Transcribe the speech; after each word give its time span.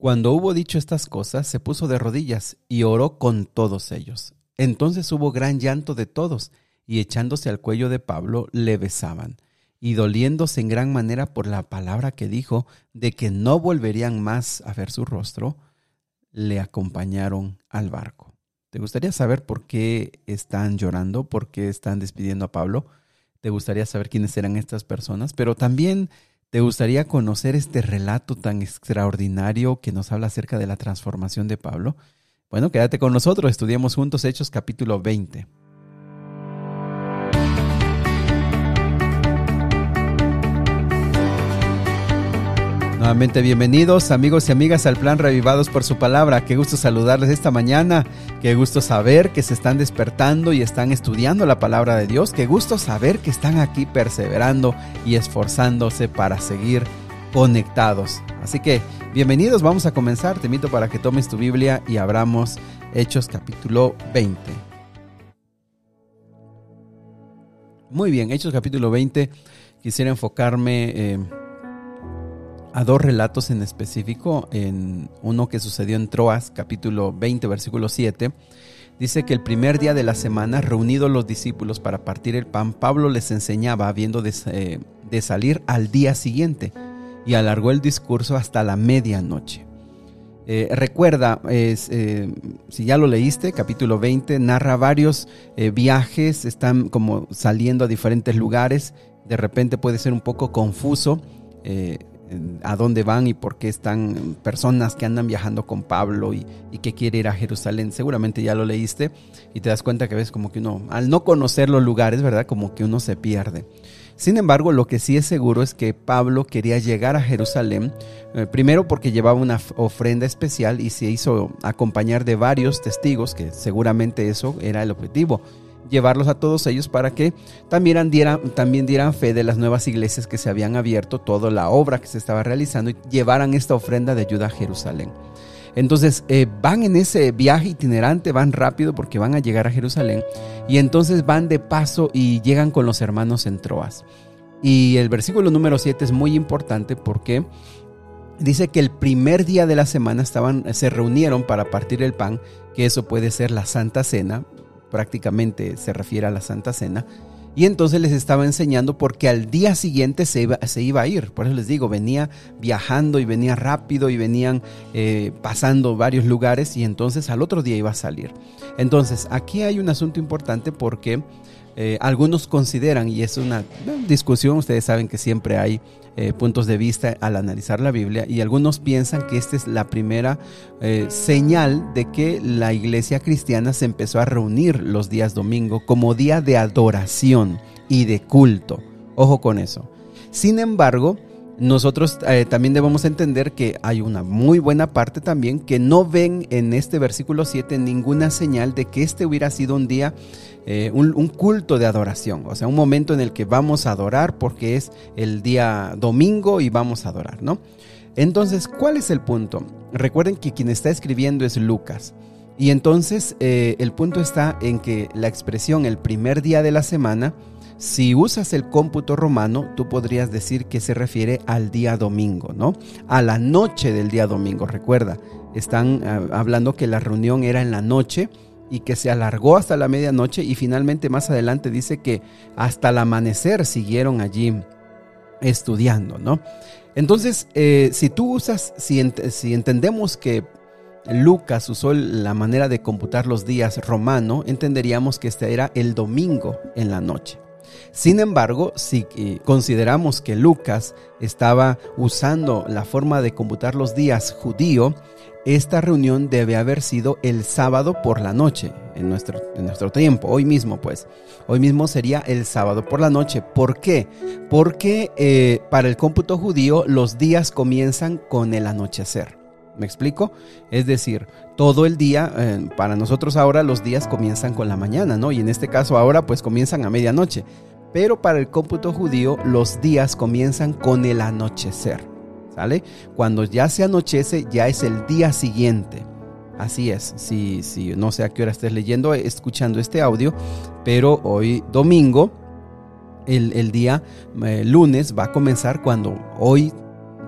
Cuando 0.00 0.32
hubo 0.32 0.54
dicho 0.54 0.78
estas 0.78 1.04
cosas, 1.04 1.46
se 1.46 1.60
puso 1.60 1.86
de 1.86 1.98
rodillas 1.98 2.56
y 2.70 2.84
oró 2.84 3.18
con 3.18 3.44
todos 3.44 3.92
ellos. 3.92 4.32
Entonces 4.56 5.12
hubo 5.12 5.30
gran 5.30 5.60
llanto 5.60 5.94
de 5.94 6.06
todos, 6.06 6.52
y 6.86 7.00
echándose 7.00 7.50
al 7.50 7.60
cuello 7.60 7.90
de 7.90 7.98
Pablo, 7.98 8.48
le 8.52 8.78
besaban, 8.78 9.36
y 9.78 9.92
doliéndose 9.92 10.62
en 10.62 10.68
gran 10.68 10.90
manera 10.90 11.34
por 11.34 11.46
la 11.46 11.68
palabra 11.68 12.12
que 12.12 12.28
dijo 12.28 12.66
de 12.94 13.12
que 13.12 13.30
no 13.30 13.60
volverían 13.60 14.22
más 14.22 14.62
a 14.64 14.72
ver 14.72 14.90
su 14.90 15.04
rostro, 15.04 15.58
le 16.32 16.60
acompañaron 16.60 17.58
al 17.68 17.90
barco. 17.90 18.32
¿Te 18.70 18.78
gustaría 18.78 19.12
saber 19.12 19.44
por 19.44 19.66
qué 19.66 20.22
están 20.24 20.78
llorando? 20.78 21.24
¿Por 21.24 21.48
qué 21.50 21.68
están 21.68 21.98
despidiendo 21.98 22.46
a 22.46 22.52
Pablo? 22.52 22.86
¿Te 23.42 23.50
gustaría 23.50 23.84
saber 23.84 24.08
quiénes 24.08 24.34
eran 24.38 24.56
estas 24.56 24.82
personas? 24.82 25.34
Pero 25.34 25.56
también 25.56 26.08
¿Te 26.50 26.58
gustaría 26.58 27.06
conocer 27.06 27.54
este 27.54 27.80
relato 27.80 28.34
tan 28.34 28.60
extraordinario 28.60 29.80
que 29.80 29.92
nos 29.92 30.10
habla 30.10 30.26
acerca 30.26 30.58
de 30.58 30.66
la 30.66 30.74
transformación 30.74 31.46
de 31.46 31.56
Pablo? 31.56 31.96
Bueno, 32.50 32.72
quédate 32.72 32.98
con 32.98 33.12
nosotros, 33.12 33.52
estudiemos 33.52 33.94
juntos 33.94 34.24
Hechos 34.24 34.50
capítulo 34.50 35.00
20. 35.00 35.46
Nuevamente 43.10 43.42
bienvenidos 43.42 44.12
amigos 44.12 44.48
y 44.48 44.52
amigas 44.52 44.86
al 44.86 44.94
plan 44.94 45.18
Revivados 45.18 45.68
por 45.68 45.82
su 45.82 45.96
palabra. 45.96 46.44
Qué 46.44 46.54
gusto 46.54 46.76
saludarles 46.76 47.28
esta 47.28 47.50
mañana. 47.50 48.06
Qué 48.40 48.54
gusto 48.54 48.80
saber 48.80 49.30
que 49.30 49.42
se 49.42 49.52
están 49.52 49.78
despertando 49.78 50.52
y 50.52 50.62
están 50.62 50.92
estudiando 50.92 51.44
la 51.44 51.58
palabra 51.58 51.96
de 51.96 52.06
Dios. 52.06 52.30
Qué 52.30 52.46
gusto 52.46 52.78
saber 52.78 53.18
que 53.18 53.30
están 53.30 53.58
aquí 53.58 53.84
perseverando 53.84 54.76
y 55.04 55.16
esforzándose 55.16 56.06
para 56.08 56.40
seguir 56.40 56.84
conectados. 57.32 58.22
Así 58.44 58.60
que 58.60 58.80
bienvenidos, 59.12 59.60
vamos 59.60 59.86
a 59.86 59.92
comenzar. 59.92 60.38
Te 60.38 60.46
invito 60.46 60.68
para 60.68 60.88
que 60.88 61.00
tomes 61.00 61.26
tu 61.26 61.36
Biblia 61.36 61.82
y 61.88 61.96
abramos 61.96 62.58
Hechos 62.94 63.26
capítulo 63.26 63.96
20. 64.14 64.38
Muy 67.90 68.12
bien, 68.12 68.30
Hechos 68.30 68.52
capítulo 68.52 68.88
20. 68.92 69.30
Quisiera 69.82 70.12
enfocarme... 70.12 70.92
Eh, 70.94 71.39
a 72.72 72.84
dos 72.84 73.00
relatos 73.00 73.50
en 73.50 73.62
específico, 73.62 74.48
en 74.52 75.08
uno 75.22 75.48
que 75.48 75.60
sucedió 75.60 75.96
en 75.96 76.08
Troas, 76.08 76.50
capítulo 76.50 77.12
20, 77.12 77.46
versículo 77.46 77.88
7. 77.88 78.30
Dice 78.98 79.24
que 79.24 79.32
el 79.32 79.42
primer 79.42 79.78
día 79.78 79.94
de 79.94 80.02
la 80.02 80.14
semana, 80.14 80.60
reunidos 80.60 81.10
los 81.10 81.26
discípulos 81.26 81.80
para 81.80 82.04
partir 82.04 82.36
el 82.36 82.46
pan, 82.46 82.72
Pablo 82.72 83.08
les 83.08 83.30
enseñaba 83.30 83.88
habiendo 83.88 84.22
de, 84.22 84.34
eh, 84.46 85.20
salir 85.22 85.62
al 85.66 85.90
día 85.90 86.14
siguiente 86.14 86.72
y 87.26 87.34
alargó 87.34 87.70
el 87.70 87.80
discurso 87.80 88.36
hasta 88.36 88.62
la 88.62 88.76
medianoche. 88.76 89.64
Eh, 90.46 90.68
recuerda, 90.72 91.40
eh, 91.48 91.76
si 92.68 92.84
ya 92.84 92.98
lo 92.98 93.06
leíste, 93.06 93.52
capítulo 93.52 93.98
20 93.98 94.38
narra 94.38 94.76
varios 94.76 95.28
viajes, 95.72 96.44
están 96.44 96.88
como 96.88 97.26
saliendo 97.30 97.84
a 97.84 97.88
diferentes 97.88 98.36
lugares, 98.36 98.94
de 99.28 99.36
repente 99.36 99.78
puede 99.78 99.98
ser 99.98 100.12
un 100.12 100.20
poco 100.20 100.52
confuso 100.52 101.20
a 102.62 102.76
dónde 102.76 103.02
van 103.02 103.26
y 103.26 103.34
por 103.34 103.56
qué 103.56 103.68
están 103.68 104.36
personas 104.42 104.94
que 104.94 105.06
andan 105.06 105.26
viajando 105.26 105.66
con 105.66 105.82
Pablo 105.82 106.32
y, 106.32 106.46
que 106.80 106.94
quiere 106.94 107.18
ir 107.18 107.28
a 107.28 107.32
Jerusalén. 107.32 107.92
Seguramente 107.92 108.42
ya 108.42 108.54
lo 108.54 108.64
leíste 108.64 109.10
y 109.52 109.60
te 109.60 109.68
das 109.68 109.82
cuenta 109.82 110.08
que 110.08 110.14
ves 110.14 110.30
como 110.30 110.50
que 110.50 110.60
uno, 110.60 110.82
al 110.90 111.10
no 111.10 111.24
conocer 111.24 111.68
los 111.68 111.82
lugares, 111.82 112.22
¿verdad? 112.22 112.46
Como 112.46 112.74
que 112.74 112.84
uno 112.84 113.00
se 113.00 113.16
pierde. 113.16 113.66
Sin 114.16 114.36
embargo, 114.36 114.72
lo 114.72 114.86
que 114.86 114.98
sí 114.98 115.16
es 115.16 115.26
seguro 115.26 115.62
es 115.62 115.74
que 115.74 115.94
Pablo 115.94 116.44
quería 116.44 116.78
llegar 116.78 117.16
a 117.16 117.22
Jerusalén, 117.22 117.92
eh, 118.34 118.46
primero 118.46 118.86
porque 118.86 119.12
llevaba 119.12 119.40
una 119.40 119.58
ofrenda 119.76 120.26
especial 120.26 120.80
y 120.80 120.90
se 120.90 121.06
hizo 121.06 121.52
acompañar 121.62 122.24
de 122.24 122.36
varios 122.36 122.82
testigos, 122.82 123.34
que 123.34 123.50
seguramente 123.50 124.28
eso 124.28 124.56
era 124.60 124.82
el 124.82 124.90
objetivo 124.90 125.40
llevarlos 125.90 126.28
a 126.28 126.34
todos 126.34 126.66
ellos 126.66 126.88
para 126.88 127.14
que 127.14 127.34
también 127.68 128.10
dieran, 128.10 128.50
también 128.50 128.86
dieran 128.86 129.12
fe 129.12 129.34
de 129.34 129.44
las 129.44 129.58
nuevas 129.58 129.86
iglesias 129.88 130.26
que 130.26 130.38
se 130.38 130.48
habían 130.48 130.76
abierto, 130.76 131.18
toda 131.18 131.50
la 131.50 131.68
obra 131.68 132.00
que 132.00 132.06
se 132.06 132.18
estaba 132.18 132.42
realizando 132.42 132.90
y 132.90 132.96
llevaran 133.10 133.54
esta 133.54 133.74
ofrenda 133.74 134.14
de 134.14 134.22
ayuda 134.22 134.46
a 134.46 134.50
Jerusalén. 134.50 135.12
Entonces 135.76 136.24
eh, 136.28 136.46
van 136.62 136.82
en 136.82 136.96
ese 136.96 137.32
viaje 137.32 137.68
itinerante, 137.68 138.32
van 138.32 138.52
rápido 138.52 138.94
porque 138.94 139.18
van 139.18 139.34
a 139.34 139.38
llegar 139.38 139.66
a 139.66 139.70
Jerusalén 139.70 140.24
y 140.68 140.78
entonces 140.78 141.26
van 141.26 141.48
de 141.48 141.58
paso 141.58 142.10
y 142.12 142.40
llegan 142.40 142.70
con 142.70 142.86
los 142.86 143.00
hermanos 143.00 143.46
en 143.46 143.60
Troas. 143.60 144.04
Y 144.62 144.96
el 144.96 145.08
versículo 145.08 145.50
número 145.50 145.78
7 145.78 146.04
es 146.04 146.12
muy 146.12 146.34
importante 146.34 146.96
porque 146.96 147.44
dice 148.38 148.68
que 148.68 148.80
el 148.80 148.90
primer 148.90 149.44
día 149.44 149.66
de 149.66 149.76
la 149.76 149.86
semana 149.86 150.22
estaban, 150.22 150.64
se 150.74 150.90
reunieron 150.90 151.44
para 151.44 151.70
partir 151.70 152.02
el 152.02 152.14
pan, 152.14 152.40
que 152.74 152.86
eso 152.86 153.06
puede 153.06 153.30
ser 153.30 153.50
la 153.50 153.64
Santa 153.64 154.04
Cena, 154.04 154.44
prácticamente 154.90 155.76
se 155.76 155.92
refiere 155.92 156.26
a 156.26 156.30
la 156.30 156.40
Santa 156.40 156.72
Cena. 156.72 157.06
Y 157.56 157.64
entonces 157.64 158.00
les 158.00 158.12
estaba 158.12 158.44
enseñando 158.44 158.96
porque 158.96 159.28
al 159.28 159.50
día 159.50 159.74
siguiente 159.74 160.24
se 160.24 160.42
iba, 160.42 160.58
se 160.64 160.82
iba 160.82 161.00
a 161.00 161.08
ir. 161.08 161.32
Por 161.32 161.46
eso 161.46 161.54
les 161.54 161.66
digo, 161.66 161.88
venía 161.88 162.30
viajando 162.60 163.18
y 163.18 163.24
venía 163.24 163.56
rápido 163.56 164.08
y 164.08 164.16
venían 164.16 164.62
eh, 164.94 165.32
pasando 165.42 165.96
varios 165.96 166.24
lugares 166.24 166.76
y 166.76 166.84
entonces 166.84 167.28
al 167.28 167.42
otro 167.42 167.62
día 167.62 167.76
iba 167.76 167.90
a 167.90 167.94
salir. 167.94 168.32
Entonces 168.78 169.26
aquí 169.30 169.62
hay 169.62 169.80
un 169.80 169.88
asunto 169.88 170.20
importante 170.20 170.70
porque 170.70 171.22
eh, 171.82 171.96
algunos 172.02 172.46
consideran, 172.46 173.08
y 173.08 173.22
es 173.22 173.38
una 173.38 173.64
discusión, 174.06 174.58
ustedes 174.58 174.84
saben 174.84 175.08
que 175.08 175.16
siempre 175.16 175.56
hay 175.56 175.80
eh, 176.14 176.34
puntos 176.34 176.66
de 176.66 176.76
vista 176.76 177.16
al 177.22 177.36
analizar 177.36 177.80
la 177.80 177.90
Biblia, 177.90 178.26
y 178.28 178.42
algunos 178.42 178.80
piensan 178.80 179.26
que 179.26 179.38
esta 179.38 179.56
es 179.56 179.66
la 179.66 179.88
primera 179.88 180.38
eh, 180.82 181.06
señal 181.08 181.94
de 181.94 182.04
que 182.12 182.38
la 182.42 182.74
iglesia 182.74 183.18
cristiana 183.18 183.72
se 183.72 183.86
empezó 183.86 184.20
a 184.20 184.26
reunir 184.26 184.82
los 184.82 185.08
días 185.08 185.32
domingo 185.32 185.86
como 185.86 186.12
día 186.12 186.42
de 186.42 186.58
adoración 186.58 187.58
y 187.88 188.04
de 188.04 188.20
culto. 188.20 188.82
Ojo 189.14 189.40
con 189.40 189.58
eso. 189.58 189.88
Sin 190.30 190.58
embargo, 190.58 191.16
nosotros 191.60 192.18
eh, 192.26 192.46
también 192.48 192.72
debemos 192.72 193.04
entender 193.04 193.52
que 193.52 193.78
hay 193.82 194.00
una 194.00 194.22
muy 194.22 194.58
buena 194.58 194.94
parte 194.94 195.20
también 195.20 195.60
que 195.60 195.78
no 195.78 196.06
ven 196.06 196.46
en 196.48 196.72
este 196.72 196.98
versículo 196.98 197.44
7 197.44 197.78
ninguna 197.78 198.30
señal 198.30 198.74
de 198.74 198.86
que 198.86 199.02
este 199.02 199.26
hubiera 199.26 199.50
sido 199.50 199.76
un 199.76 199.86
día, 199.86 200.14
eh, 200.64 200.90
un, 200.94 201.28
culto 201.28 201.78
de 201.78 201.84
adoración, 201.84 202.44
o 202.46 202.54
sea, 202.54 202.66
un 202.66 202.74
momento 202.74 203.12
en 203.12 203.20
el 203.20 203.34
que 203.34 203.44
vamos 203.44 203.84
a 203.84 203.92
adorar 203.92 204.38
porque 204.38 204.76
es 204.76 204.90
el 205.16 205.42
día 205.42 205.94
domingo 205.98 206.62
y 206.62 206.70
vamos 206.70 207.04
a 207.04 207.10
adorar, 207.10 207.42
¿no? 207.42 207.58
Entonces, 208.16 208.66
¿cuál 208.66 208.96
es 208.96 209.10
el 209.10 209.20
punto? 209.20 209.62
Recuerden 209.92 210.36
que 210.36 210.52
quien 210.52 210.70
está 210.70 210.88
escribiendo 210.88 211.44
es 211.44 211.58
Lucas. 211.58 212.14
Y 212.56 212.70
entonces 212.70 213.36
eh, 213.38 213.76
el 213.78 213.92
punto 213.92 214.22
está 214.22 214.58
en 214.62 214.78
que 214.78 215.10
la 215.12 215.28
expresión 215.28 215.84
el 215.84 215.98
primer 215.98 216.40
día 216.40 216.62
de 216.62 216.70
la 216.70 216.82
semana 216.82 217.34
si 217.80 218.14
usas 218.14 218.52
el 218.52 218.68
cómputo 218.68 219.16
romano, 219.16 219.72
tú 219.74 219.88
podrías 219.88 220.30
decir 220.30 220.66
que 220.66 220.80
se 220.80 220.92
refiere 220.92 221.40
al 221.46 221.70
día 221.70 221.96
domingo, 221.96 222.52
¿no? 222.54 222.74
A 223.08 223.22
la 223.22 223.38
noche 223.38 223.90
del 223.90 224.10
día 224.10 224.26
domingo. 224.26 224.66
Recuerda, 224.66 225.16
están 225.54 226.02
ah, 226.04 226.20
hablando 226.30 226.76
que 226.76 226.86
la 226.86 227.00
reunión 227.00 227.42
era 227.42 227.62
en 227.62 227.70
la 227.70 227.80
noche 227.80 228.28
y 228.70 228.80
que 228.80 228.96
se 228.96 229.10
alargó 229.10 229.56
hasta 229.56 229.78
la 229.78 229.88
medianoche 229.88 230.44
y 230.44 230.56
finalmente 230.56 231.08
más 231.08 231.30
adelante 231.30 231.70
dice 231.70 232.02
que 232.02 232.20
hasta 232.54 232.90
el 232.90 232.98
amanecer 232.98 233.64
siguieron 233.64 234.20
allí 234.20 234.54
estudiando, 235.40 236.18
¿no? 236.18 236.38
Entonces, 236.94 237.48
eh, 237.54 237.88
si 237.94 238.10
tú 238.10 238.34
usas, 238.34 238.74
si, 238.76 239.10
si 239.30 239.54
entendemos 239.54 240.18
que 240.18 240.44
Lucas 241.10 241.66
usó 241.70 241.94
la 241.94 242.34
manera 242.34 242.68
de 242.68 242.82
computar 242.82 243.26
los 243.26 243.46
días 243.46 243.78
romano, 243.86 244.44
entenderíamos 244.46 245.18
que 245.18 245.28
este 245.28 245.54
era 245.54 245.72
el 245.74 245.94
domingo 245.94 246.58
en 246.76 246.90
la 246.90 247.00
noche. 247.00 247.38
Sin 247.92 248.20
embargo, 248.20 248.72
si 248.76 249.06
eh, 249.16 249.38
consideramos 249.44 250.20
que 250.20 250.36
Lucas 250.36 250.94
estaba 251.20 251.78
usando 251.96 252.64
la 252.68 252.84
forma 252.84 253.22
de 253.22 253.34
computar 253.34 253.74
los 253.74 253.94
días 253.94 254.32
judío, 254.32 254.94
esta 255.46 255.80
reunión 255.80 256.28
debe 256.28 256.56
haber 256.56 256.82
sido 256.82 257.18
el 257.22 257.44
sábado 257.44 258.02
por 258.02 258.20
la 258.20 258.34
noche, 258.34 258.72
en 258.94 259.08
nuestro, 259.08 259.40
en 259.56 259.64
nuestro 259.64 259.90
tiempo, 259.90 260.28
hoy 260.28 260.44
mismo 260.44 260.80
pues. 260.80 261.06
Hoy 261.46 261.60
mismo 261.60 261.88
sería 261.88 262.20
el 262.20 262.44
sábado 262.44 262.84
por 262.84 263.00
la 263.00 263.08
noche. 263.08 263.42
¿Por 263.42 263.80
qué? 263.80 264.06
Porque 264.50 265.10
eh, 265.16 265.60
para 265.70 265.88
el 265.88 265.96
cómputo 265.96 266.36
judío 266.36 266.84
los 266.86 267.16
días 267.16 267.50
comienzan 267.50 268.20
con 268.28 268.52
el 268.52 268.66
anochecer. 268.66 269.38
¿Me 269.78 269.86
explico? 269.86 270.32
Es 270.70 270.84
decir, 270.84 271.26
todo 271.60 271.84
el 271.84 271.98
día, 271.98 272.32
eh, 272.38 272.70
para 272.74 272.96
nosotros 272.96 273.36
ahora 273.36 273.62
los 273.62 273.84
días 273.84 274.08
comienzan 274.08 274.54
con 274.54 274.66
la 274.70 274.78
mañana, 274.78 275.18
¿no? 275.18 275.30
Y 275.30 275.40
en 275.40 275.50
este 275.50 275.68
caso 275.68 275.98
ahora 275.98 276.24
pues 276.24 276.40
comienzan 276.40 276.86
a 276.86 276.88
medianoche. 276.88 277.44
Pero 277.92 278.22
para 278.22 278.38
el 278.38 278.48
cómputo 278.48 278.94
judío 278.94 279.36
los 279.44 279.78
días 279.82 280.16
comienzan 280.16 280.72
con 280.72 281.04
el 281.04 281.20
anochecer. 281.20 282.00
¿Sale? 282.54 282.82
Cuando 283.14 283.44
ya 283.44 283.68
se 283.68 283.84
anochece 283.84 284.46
ya 284.50 284.68
es 284.68 284.82
el 284.82 285.06
día 285.06 285.34
siguiente. 285.34 286.02
Así 286.56 286.90
es, 286.90 287.12
si, 287.16 287.60
no 287.94 288.10
sé 288.10 288.24
a 288.24 288.30
qué 288.30 288.40
hora 288.40 288.52
estés 288.52 288.72
leyendo, 288.72 289.12
escuchando 289.12 289.80
este 289.80 290.00
audio, 290.00 290.32
pero 290.82 291.20
hoy 291.24 291.62
domingo, 291.70 292.30
el, 293.26 293.70
día 293.70 294.02
eh, 294.44 294.64
lunes 294.64 295.14
va 295.14 295.24
a 295.24 295.32
comenzar 295.32 295.82
cuando 295.82 296.18
hoy 296.38 296.72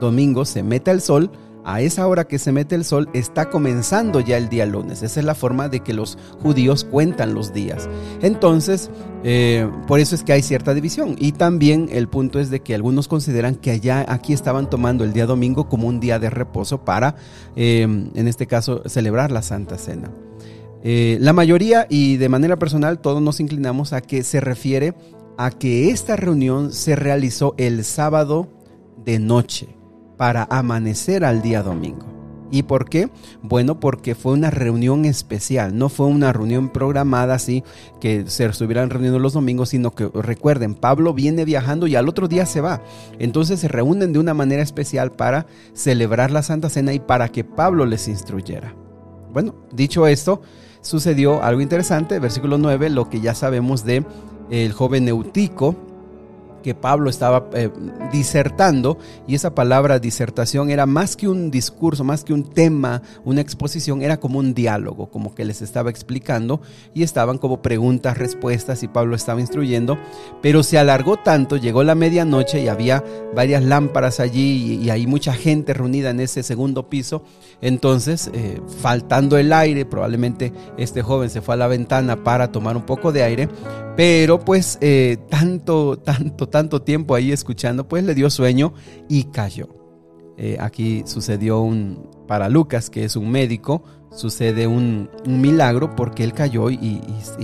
domingo 0.00 0.46
se 0.46 0.62
meta 0.62 0.90
el 0.90 1.02
sol 1.02 1.30
a 1.64 1.80
esa 1.80 2.06
hora 2.06 2.26
que 2.26 2.38
se 2.38 2.52
mete 2.52 2.74
el 2.74 2.84
sol 2.84 3.08
está 3.12 3.50
comenzando 3.50 4.20
ya 4.20 4.36
el 4.36 4.48
día 4.48 4.66
lunes. 4.66 5.02
Esa 5.02 5.20
es 5.20 5.26
la 5.26 5.34
forma 5.34 5.68
de 5.68 5.80
que 5.80 5.92
los 5.92 6.18
judíos 6.42 6.84
cuentan 6.84 7.34
los 7.34 7.52
días. 7.52 7.88
Entonces, 8.20 8.90
eh, 9.24 9.70
por 9.86 10.00
eso 10.00 10.14
es 10.14 10.24
que 10.24 10.32
hay 10.32 10.42
cierta 10.42 10.74
división. 10.74 11.16
Y 11.18 11.32
también 11.32 11.88
el 11.92 12.08
punto 12.08 12.40
es 12.40 12.50
de 12.50 12.60
que 12.60 12.74
algunos 12.74 13.08
consideran 13.08 13.54
que 13.54 13.70
allá 13.70 14.04
aquí 14.08 14.32
estaban 14.32 14.68
tomando 14.68 15.04
el 15.04 15.12
día 15.12 15.26
domingo 15.26 15.68
como 15.68 15.86
un 15.86 16.00
día 16.00 16.18
de 16.18 16.30
reposo 16.30 16.84
para, 16.84 17.16
eh, 17.54 17.82
en 17.82 18.28
este 18.28 18.46
caso, 18.46 18.82
celebrar 18.86 19.30
la 19.30 19.42
Santa 19.42 19.78
Cena. 19.78 20.10
Eh, 20.84 21.18
la 21.20 21.32
mayoría 21.32 21.86
y 21.88 22.16
de 22.16 22.28
manera 22.28 22.58
personal 22.58 22.98
todos 22.98 23.22
nos 23.22 23.38
inclinamos 23.38 23.92
a 23.92 24.00
que 24.00 24.24
se 24.24 24.40
refiere 24.40 24.94
a 25.38 25.50
que 25.50 25.90
esta 25.90 26.16
reunión 26.16 26.72
se 26.72 26.96
realizó 26.96 27.54
el 27.56 27.84
sábado 27.84 28.48
de 29.04 29.20
noche 29.20 29.81
para 30.22 30.46
amanecer 30.50 31.24
al 31.24 31.42
día 31.42 31.64
domingo. 31.64 32.06
¿Y 32.52 32.62
por 32.62 32.88
qué? 32.88 33.10
Bueno, 33.42 33.80
porque 33.80 34.14
fue 34.14 34.34
una 34.34 34.50
reunión 34.50 35.04
especial, 35.04 35.76
no 35.76 35.88
fue 35.88 36.06
una 36.06 36.32
reunión 36.32 36.68
programada 36.68 37.34
así 37.34 37.64
que 38.00 38.30
se 38.30 38.44
estuvieran 38.44 38.90
reuniendo 38.90 39.18
los 39.18 39.32
domingos, 39.32 39.70
sino 39.70 39.96
que 39.96 40.08
recuerden, 40.14 40.76
Pablo 40.76 41.12
viene 41.12 41.44
viajando 41.44 41.88
y 41.88 41.96
al 41.96 42.08
otro 42.08 42.28
día 42.28 42.46
se 42.46 42.60
va. 42.60 42.84
Entonces 43.18 43.58
se 43.58 43.66
reúnen 43.66 44.12
de 44.12 44.20
una 44.20 44.32
manera 44.32 44.62
especial 44.62 45.10
para 45.10 45.46
celebrar 45.74 46.30
la 46.30 46.44
Santa 46.44 46.68
Cena 46.68 46.92
y 46.92 47.00
para 47.00 47.28
que 47.28 47.42
Pablo 47.42 47.84
les 47.84 48.06
instruyera. 48.06 48.76
Bueno, 49.32 49.56
dicho 49.72 50.06
esto, 50.06 50.40
sucedió 50.82 51.42
algo 51.42 51.62
interesante, 51.62 52.20
versículo 52.20 52.58
9, 52.58 52.90
lo 52.90 53.10
que 53.10 53.20
ya 53.20 53.34
sabemos 53.34 53.84
de 53.84 54.04
el 54.50 54.72
joven 54.72 55.08
Eutico, 55.08 55.74
que 56.62 56.74
Pablo 56.74 57.10
estaba 57.10 57.50
eh, 57.54 57.70
disertando 58.12 58.98
y 59.26 59.34
esa 59.34 59.54
palabra 59.54 59.98
disertación 59.98 60.70
era 60.70 60.86
más 60.86 61.16
que 61.16 61.28
un 61.28 61.50
discurso, 61.50 62.04
más 62.04 62.24
que 62.24 62.32
un 62.32 62.44
tema, 62.44 63.02
una 63.24 63.40
exposición, 63.40 64.02
era 64.02 64.18
como 64.18 64.38
un 64.38 64.54
diálogo, 64.54 65.10
como 65.10 65.34
que 65.34 65.44
les 65.44 65.62
estaba 65.62 65.90
explicando 65.90 66.60
y 66.94 67.02
estaban 67.02 67.38
como 67.38 67.62
preguntas, 67.62 68.18
respuestas 68.18 68.82
y 68.82 68.88
Pablo 68.88 69.16
estaba 69.16 69.40
instruyendo, 69.40 69.98
pero 70.40 70.62
se 70.62 70.78
alargó 70.78 71.18
tanto, 71.18 71.56
llegó 71.56 71.82
la 71.82 71.94
medianoche 71.94 72.62
y 72.62 72.68
había 72.68 73.04
varias 73.34 73.62
lámparas 73.62 74.20
allí 74.20 74.80
y, 74.82 74.92
hay 74.92 75.06
mucha 75.06 75.32
gente 75.32 75.72
reunida 75.72 76.10
en 76.10 76.20
ese 76.20 76.42
segundo 76.42 76.90
piso, 76.90 77.24
entonces 77.62 78.30
eh, 78.34 78.60
faltando 78.80 79.38
el 79.38 79.52
aire, 79.52 79.86
probablemente 79.86 80.52
este 80.76 81.02
joven 81.02 81.30
se 81.30 81.40
fue 81.40 81.54
a 81.54 81.56
la 81.58 81.66
ventana 81.66 82.22
para 82.22 82.52
tomar 82.52 82.76
un 82.76 82.82
poco 82.84 83.10
de 83.10 83.22
aire, 83.22 83.48
pero 83.96 84.40
pues 84.40 84.78
eh, 84.80 85.18
tanto, 85.28 85.98
tanto, 85.98 86.48
tanto 86.48 86.82
tiempo 86.82 87.14
ahí 87.14 87.32
escuchando, 87.32 87.88
pues 87.88 88.04
le 88.04 88.14
dio 88.14 88.30
sueño 88.30 88.74
y 89.08 89.24
cayó. 89.24 89.68
Eh, 90.38 90.56
aquí 90.60 91.02
sucedió 91.06 91.60
un, 91.60 92.08
para 92.26 92.48
Lucas, 92.48 92.88
que 92.88 93.04
es 93.04 93.16
un 93.16 93.30
médico, 93.30 93.84
sucede 94.10 94.66
un, 94.66 95.10
milagro 95.26 95.94
porque 95.94 96.24
él 96.24 96.32
cayó 96.32 96.70
y, 96.70 97.00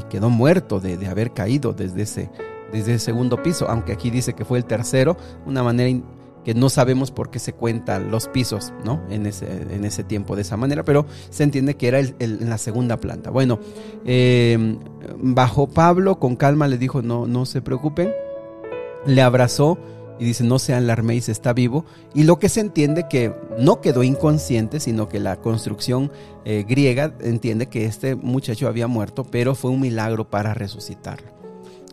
quedó 0.09 0.31
muerto 0.31 0.81
de, 0.81 1.07
haber 1.07 1.33
caído 1.33 1.73
desde 1.73 2.03
ese, 2.03 2.31
desde 2.73 2.95
el 2.95 3.01
segundo 3.01 3.43
piso, 3.43 3.69
aunque 3.69 3.93
aquí 3.93 4.11
dice 4.11 4.35
que 4.35 4.45
fue 4.45 4.59
el 4.59 4.65
tercero, 4.65 5.17
una 5.47 5.63
manera 5.63 6.03
que 6.49 6.55
no 6.55 6.71
sabemos 6.71 7.11
por 7.11 7.29
qué 7.29 7.41
se 7.41 7.53
cuentan 7.53 8.11
los 8.11 8.27
pisos, 8.27 8.73
¿no? 8.83 9.03
En 9.11 9.27
ese, 9.27 9.45
en 9.71 9.85
ese 9.85 10.03
tiempo 10.03 10.35
de 10.35 10.41
esa 10.41 10.57
manera, 10.57 10.83
pero 10.83 11.05
se 11.29 11.43
entiende 11.43 11.77
que 11.77 11.89
era 11.89 11.99
en 12.01 12.49
la 12.49 12.57
segunda 12.57 12.97
planta. 12.97 13.29
Bueno, 13.29 13.59
eh, 14.07 14.79
bajo 15.19 15.67
Pablo, 15.67 16.19
con 16.19 16.37
calma 16.37 16.67
le 16.67 16.79
dijo, 16.79 17.03
no, 17.03 17.27
no 17.27 17.45
se 17.45 17.61
preocupen, 17.61 18.15
le 19.05 19.21
abrazó 19.21 19.77
y 20.19 20.25
dice, 20.25 20.43
no 20.43 20.59
se 20.59 20.73
alarméis, 20.73 21.29
está 21.29 21.53
vivo. 21.53 21.85
Y 22.15 22.23
lo 22.23 22.39
que 22.39 22.49
se 22.49 22.61
entiende 22.61 23.09
que 23.11 23.35
no 23.59 23.83
quedó 23.83 24.03
inconsciente, 24.03 24.81
sino 24.81 25.07
que 25.07 25.21
la 25.21 25.37
construcción 25.37 26.11
eh, 26.47 26.65
griega 26.67 27.13
entiende 27.21 27.67
que 27.67 27.85
este 27.85 28.15
muchacho 28.15 28.69
había 28.69 28.87
muerto, 28.87 29.25
pero 29.25 29.55
fue 29.55 29.71
un 29.71 29.83
milagro 29.83 30.31
para 30.31 30.55
resucitarlo. 30.55 31.38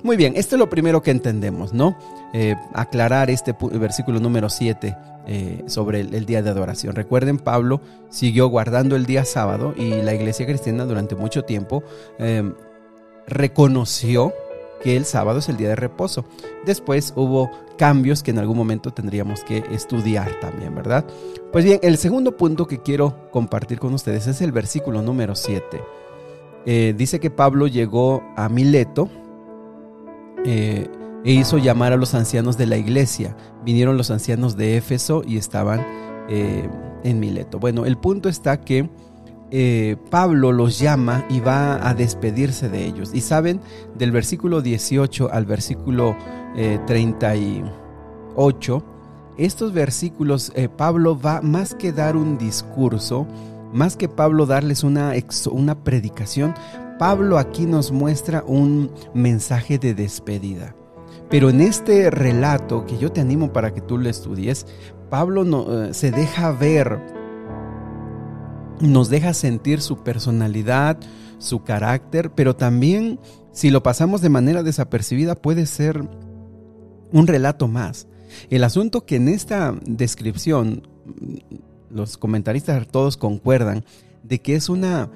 Muy 0.05 0.17
bien, 0.17 0.33
esto 0.35 0.55
es 0.55 0.59
lo 0.59 0.69
primero 0.69 1.01
que 1.01 1.09
entendemos, 1.09 1.73
¿no? 1.73 1.97
Eh, 2.31 2.55
aclarar 2.75 3.31
este 3.31 3.55
versículo 3.71 4.19
número 4.19 4.51
7 4.51 4.95
eh, 5.25 5.63
sobre 5.65 6.01
el, 6.01 6.27
día 6.27 6.43
de 6.43 6.51
adoración. 6.51 6.93
Recuerden, 6.93 7.39
Pablo 7.39 7.81
siguió 8.09 8.47
guardando 8.47 8.95
el 8.95 9.07
día 9.07 9.25
sábado 9.25 9.73
y 9.75 10.03
la 10.03 10.13
iglesia 10.13 10.45
cristiana 10.45 10.85
durante 10.85 11.15
mucho 11.15 11.41
tiempo 11.41 11.81
eh, 12.19 12.53
reconoció 13.25 14.31
que 14.83 14.95
el 14.95 15.05
sábado 15.05 15.39
es 15.39 15.49
el 15.49 15.57
día 15.57 15.69
de 15.69 15.75
reposo. 15.75 16.23
Después 16.67 17.11
hubo 17.15 17.49
cambios 17.75 18.21
que 18.21 18.29
en 18.29 18.37
algún 18.37 18.57
momento 18.57 18.93
tendríamos 18.93 19.43
que 19.43 19.63
estudiar 19.71 20.39
también, 20.39 20.75
¿verdad? 20.75 21.03
Pues 21.51 21.65
bien, 21.65 21.79
el 21.81 21.97
segundo 21.97 22.37
punto 22.37 22.67
que 22.67 22.83
quiero 22.83 23.31
compartir 23.31 23.79
con 23.79 23.91
ustedes 23.95 24.27
es 24.27 24.39
el 24.41 24.51
versículo 24.51 25.01
número 25.01 25.33
7. 25.33 26.93
dice 26.95 27.19
que 27.19 27.31
Pablo 27.31 27.65
llegó 27.65 28.21
a 28.35 28.49
Mileto, 28.49 29.09
eh, 30.45 30.87
e 31.23 31.31
hizo 31.31 31.57
llamar 31.57 31.91
a 31.91 31.97
los 31.97 32.13
ancianos 32.13 32.55
de 32.57 32.67
la 32.67 32.77
iglesia. 32.77 33.35
Vinieron 33.63 33.97
los 33.97 34.11
ancianos 34.11 34.55
de 34.55 34.77
Éfeso 34.77 35.23
y 35.25 35.37
estaban 35.37 35.83
eh, 36.29 36.69
en 37.03 37.19
Mileto. 37.19 37.57
Bueno, 37.57 37.85
el 37.85 37.97
punto 37.97 38.29
está 38.29 38.61
que 38.61 38.87
eh, 39.49 39.97
Pablo 40.11 40.51
los 40.51 40.77
llama 40.77 41.25
y 41.29 41.39
va 41.39 41.89
a 41.89 41.95
despedirse 41.95 42.69
de 42.69 42.85
ellos. 42.85 43.09
Y 43.13 43.21
saben, 43.21 43.59
del 43.97 44.11
versículo 44.11 44.61
18 44.61 45.31
al 45.31 45.47
versículo 45.47 46.15
38, 46.87 48.85
estos 49.37 49.73
versículos, 49.73 50.53
Pablo 50.77 51.19
va 51.19 51.41
más 51.41 51.75
que 51.75 51.91
dar 51.91 52.15
un 52.15 52.37
discurso, 52.37 53.27
más 53.73 53.97
que 53.97 54.07
Pablo 54.07 54.45
darles 54.45 54.85
una, 54.85 55.11
una 55.51 55.75
predicación, 55.83 56.53
Pablo 56.97 57.37
aquí 57.37 57.65
nos 57.65 57.91
muestra 57.91 58.43
un 58.45 58.91
mensaje 59.13 59.77
de 59.77 59.93
despedida. 59.93 60.75
Pero 61.29 61.49
en 61.49 61.61
este 61.61 62.09
relato 62.09 62.85
que 62.85 62.97
yo 62.97 63.11
te 63.11 63.21
animo 63.21 63.51
para 63.51 63.73
que 63.73 63.81
tú 63.81 63.97
lo 63.97 64.09
estudies, 64.09 64.65
Pablo 65.09 65.43
no, 65.43 65.85
eh, 65.85 65.93
se 65.93 66.11
deja 66.11 66.51
ver, 66.51 66.99
nos 68.79 69.09
deja 69.09 69.33
sentir 69.33 69.81
su 69.81 70.03
personalidad, 70.03 70.97
su 71.37 71.63
carácter, 71.63 72.31
pero 72.31 72.55
también 72.55 73.19
si 73.51 73.69
lo 73.69 73.83
pasamos 73.83 74.21
de 74.21 74.29
manera 74.29 74.63
desapercibida 74.63 75.35
puede 75.35 75.65
ser 75.65 76.07
un 77.11 77.27
relato 77.27 77.67
más. 77.67 78.07
El 78.49 78.63
asunto 78.63 79.05
que 79.05 79.15
en 79.17 79.27
esta 79.27 79.75
descripción 79.85 80.87
los 81.89 82.17
comentaristas 82.17 82.87
todos 82.87 83.17
concuerdan 83.17 83.85
de 84.23 84.39
que 84.41 84.55
es 84.55 84.69
una 84.69 85.09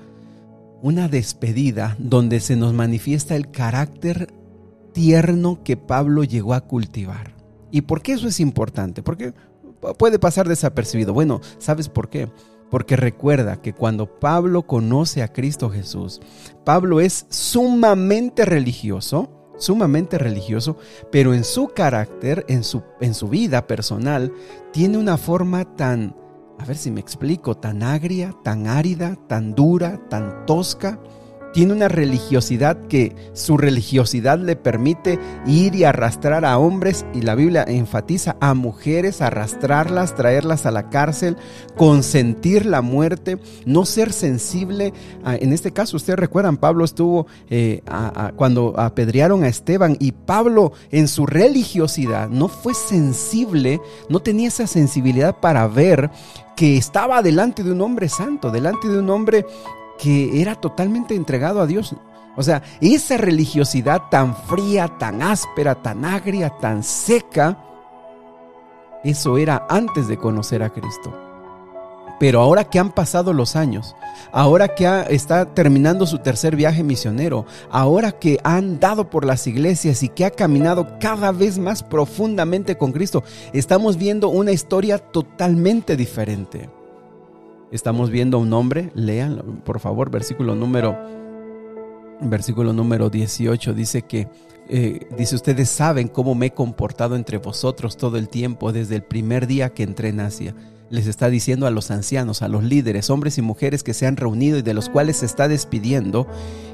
una 0.81 1.07
despedida 1.07 1.95
donde 1.99 2.39
se 2.39 2.55
nos 2.55 2.73
manifiesta 2.73 3.35
el 3.35 3.51
carácter 3.51 4.33
tierno 4.93 5.59
que 5.63 5.77
Pablo 5.77 6.23
llegó 6.23 6.53
a 6.53 6.61
cultivar. 6.61 7.35
¿Y 7.71 7.81
por 7.81 8.01
qué 8.01 8.13
eso 8.13 8.27
es 8.27 8.39
importante? 8.39 9.03
Porque 9.03 9.33
puede 9.97 10.19
pasar 10.19 10.47
desapercibido. 10.47 11.13
Bueno, 11.13 11.41
¿sabes 11.57 11.89
por 11.89 12.09
qué? 12.09 12.29
Porque 12.69 12.95
recuerda 12.95 13.61
que 13.61 13.73
cuando 13.73 14.19
Pablo 14.19 14.63
conoce 14.63 15.23
a 15.23 15.31
Cristo 15.31 15.69
Jesús, 15.69 16.21
Pablo 16.63 16.99
es 16.99 17.25
sumamente 17.29 18.45
religioso, 18.45 19.53
sumamente 19.57 20.17
religioso, 20.17 20.77
pero 21.11 21.33
en 21.33 21.43
su 21.43 21.69
carácter, 21.69 22.45
en 22.47 22.63
su, 22.63 22.83
en 23.01 23.13
su 23.13 23.27
vida 23.27 23.67
personal, 23.67 24.31
tiene 24.71 24.97
una 24.97 25.17
forma 25.17 25.75
tan 25.75 26.15
a 26.59 26.65
ver 26.65 26.77
si 26.77 26.91
me 26.91 26.99
explico, 26.99 27.55
tan 27.55 27.81
agria, 27.81 28.35
tan 28.43 28.67
árida, 28.67 29.15
tan 29.27 29.55
dura, 29.55 29.99
tan 30.09 30.45
tosca, 30.45 30.99
tiene 31.53 31.73
una 31.73 31.87
religiosidad 31.87 32.77
que 32.87 33.15
su 33.33 33.57
religiosidad 33.57 34.39
le 34.39 34.55
permite 34.55 35.19
ir 35.45 35.75
y 35.75 35.83
arrastrar 35.83 36.45
a 36.45 36.57
hombres 36.57 37.05
y 37.13 37.21
la 37.21 37.35
Biblia 37.35 37.65
enfatiza 37.67 38.37
a 38.39 38.53
mujeres, 38.53 39.21
arrastrarlas, 39.21 40.15
traerlas 40.15 40.65
a 40.65 40.71
la 40.71 40.89
cárcel, 40.89 41.37
consentir 41.75 42.65
la 42.65 42.81
muerte, 42.81 43.39
no 43.65 43.85
ser 43.85 44.13
sensible. 44.13 44.93
en 45.25 45.53
este 45.53 45.71
caso, 45.71 45.97
ustedes 45.97 46.19
recuerdan, 46.19 46.57
Pablo 46.57 46.85
estuvo 46.85 47.27
eh, 47.49 47.81
cuando 48.35 48.73
apedrearon 48.77 49.43
a 49.43 49.47
Esteban 49.47 49.97
y 49.99 50.11
Pablo 50.11 50.73
en 50.91 51.07
su 51.07 51.25
religiosidad 51.25 52.29
no 52.29 52.47
fue 52.47 52.73
sensible, 52.73 53.81
no 54.09 54.19
tenía 54.19 54.47
esa 54.47 54.67
sensibilidad 54.67 55.39
para 55.39 55.67
ver 55.67 56.09
que 56.55 56.77
estaba 56.77 57.21
delante 57.21 57.63
de 57.63 57.71
un 57.71 57.81
hombre 57.81 58.09
santo, 58.09 58.51
delante 58.51 58.87
de 58.87 58.99
un 58.99 59.09
hombre 59.09 59.45
que 59.99 60.41
era 60.41 60.55
totalmente 60.55 61.13
entregado 61.13 61.61
a 61.61 61.67
Dios. 61.67 61.95
O 62.35 62.41
sea, 62.41 62.63
esa 62.79 63.17
religiosidad 63.17 64.03
tan 64.09 64.35
fría, 64.35 64.87
tan 64.97 65.21
áspera, 65.21 65.75
tan 65.75 66.05
agria, 66.05 66.49
tan 66.49 66.83
seca, 66.83 67.57
eso 69.03 69.37
era 69.37 69.67
antes 69.69 70.07
de 70.07 70.17
conocer 70.17 70.63
a 70.63 70.69
Cristo. 70.69 71.13
Pero 72.19 72.41
ahora 72.41 72.65
que 72.65 72.79
han 72.79 72.91
pasado 72.91 73.31
los 73.31 73.55
años, 73.55 73.95
ahora 74.31 74.69
que 74.75 75.05
está 75.09 75.53
terminando 75.53 76.05
su 76.05 76.19
tercer 76.19 76.55
viaje 76.55 76.83
misionero, 76.83 77.45
ahora 77.69 78.11
que 78.11 78.39
ha 78.43 78.57
andado 78.57 79.09
por 79.09 79.25
las 79.25 79.47
iglesias 79.47 80.03
y 80.03 80.09
que 80.09 80.25
ha 80.25 80.31
caminado 80.31 80.97
cada 80.99 81.31
vez 81.31 81.57
más 81.59 81.81
profundamente 81.81 82.77
con 82.77 82.91
Cristo, 82.91 83.23
estamos 83.53 83.97
viendo 83.97 84.27
una 84.29 84.51
historia 84.51 84.97
totalmente 84.97 85.95
diferente. 85.95 86.69
Estamos 87.71 88.09
viendo 88.09 88.37
a 88.37 88.39
un 88.39 88.51
hombre, 88.53 88.91
lean 88.95 89.61
por 89.63 89.79
favor, 89.79 90.09
versículo 90.09 90.55
número, 90.55 90.97
versículo 92.19 92.73
número 92.73 93.11
18, 93.11 93.75
dice 93.75 94.01
que, 94.01 94.27
eh, 94.67 95.07
dice, 95.15 95.35
ustedes 95.35 95.69
saben 95.69 96.07
cómo 96.07 96.33
me 96.33 96.47
he 96.47 96.51
comportado 96.51 97.15
entre 97.15 97.37
vosotros 97.37 97.95
todo 97.95 98.17
el 98.17 98.27
tiempo, 98.27 98.71
desde 98.71 98.95
el 98.95 99.03
primer 99.03 99.45
día 99.45 99.69
que 99.69 99.83
entré 99.83 100.09
en 100.09 100.19
Asia. 100.19 100.55
Les 100.89 101.05
está 101.05 101.29
diciendo 101.29 101.67
a 101.67 101.71
los 101.71 101.91
ancianos, 101.91 102.41
a 102.41 102.47
los 102.47 102.63
líderes, 102.63 103.11
hombres 103.11 103.37
y 103.37 103.43
mujeres 103.43 103.83
que 103.83 103.93
se 103.93 104.07
han 104.07 104.17
reunido 104.17 104.57
y 104.57 104.63
de 104.63 104.73
los 104.73 104.89
cuales 104.89 105.17
se 105.17 105.27
está 105.27 105.47
despidiendo, 105.47 106.25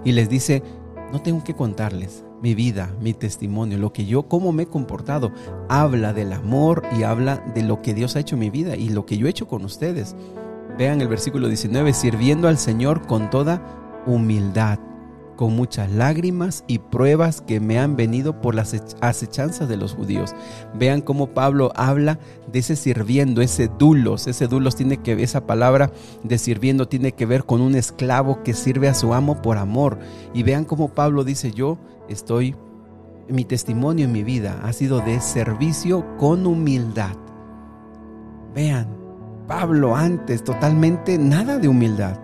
y 0.05 0.13
les 0.13 0.29
dice, 0.29 0.63
no 1.11 1.21
tengo 1.21 1.43
que 1.43 1.55
contarles 1.55 2.23
mi 2.41 2.55
vida, 2.55 2.95
mi 3.01 3.13
testimonio, 3.13 3.77
lo 3.77 3.91
que 3.91 4.05
yo, 4.05 4.29
cómo 4.29 4.53
me 4.53 4.63
he 4.63 4.67
comportado. 4.67 5.33
Habla 5.67 6.13
del 6.13 6.31
amor 6.31 6.83
y 6.97 7.03
habla 7.03 7.43
de 7.53 7.63
lo 7.63 7.81
que 7.81 7.93
Dios 7.93 8.15
ha 8.15 8.21
hecho 8.21 8.35
en 8.35 8.39
mi 8.39 8.49
vida 8.49 8.77
y 8.77 8.89
lo 8.89 9.05
que 9.05 9.17
yo 9.17 9.27
he 9.27 9.29
hecho 9.29 9.49
con 9.49 9.65
ustedes. 9.65 10.15
Vean 10.77 10.99
el 11.01 11.07
versículo 11.07 11.47
19, 11.47 11.93
sirviendo 11.93 12.49
al 12.49 12.57
Señor 12.57 13.07
con 13.07 13.29
toda 13.29 13.61
humildad, 14.05 14.77
con 15.37 15.55
muchas 15.55 15.89
lágrimas 15.89 16.65
y 16.67 16.79
pruebas 16.79 17.41
que 17.41 17.61
me 17.61 17.79
han 17.79 17.95
venido 17.95 18.41
por 18.41 18.55
las 18.55 18.75
acechanzas 18.99 19.69
de 19.69 19.77
los 19.77 19.93
judíos. 19.93 20.35
Vean 20.73 20.99
cómo 20.99 21.27
Pablo 21.27 21.71
habla 21.75 22.19
de 22.51 22.59
ese 22.59 22.75
sirviendo, 22.75 23.41
ese 23.41 23.69
dulos, 23.69 24.27
ese 24.27 24.47
dulos 24.47 24.75
tiene 24.75 24.97
que 24.97 25.23
esa 25.23 25.47
palabra 25.47 25.91
de 26.23 26.37
sirviendo 26.37 26.89
tiene 26.89 27.13
que 27.13 27.25
ver 27.25 27.45
con 27.45 27.61
un 27.61 27.75
esclavo 27.75 28.43
que 28.43 28.53
sirve 28.53 28.89
a 28.89 28.93
su 28.93 29.13
amo 29.13 29.41
por 29.41 29.57
amor. 29.57 29.99
Y 30.33 30.43
vean 30.43 30.65
cómo 30.65 30.89
Pablo 30.89 31.23
dice, 31.23 31.51
"Yo 31.51 31.77
estoy 32.09 32.53
mi 33.29 33.45
testimonio 33.45 34.05
en 34.05 34.11
mi 34.11 34.23
vida 34.23 34.59
ha 34.61 34.73
sido 34.73 34.99
de 34.99 35.21
servicio 35.21 36.05
con 36.17 36.45
humildad." 36.45 37.15
Vean, 38.53 39.04
Pablo 39.47 39.95
antes 39.95 40.43
totalmente 40.43 41.17
nada 41.17 41.59
de 41.59 41.67
humildad. 41.67 42.19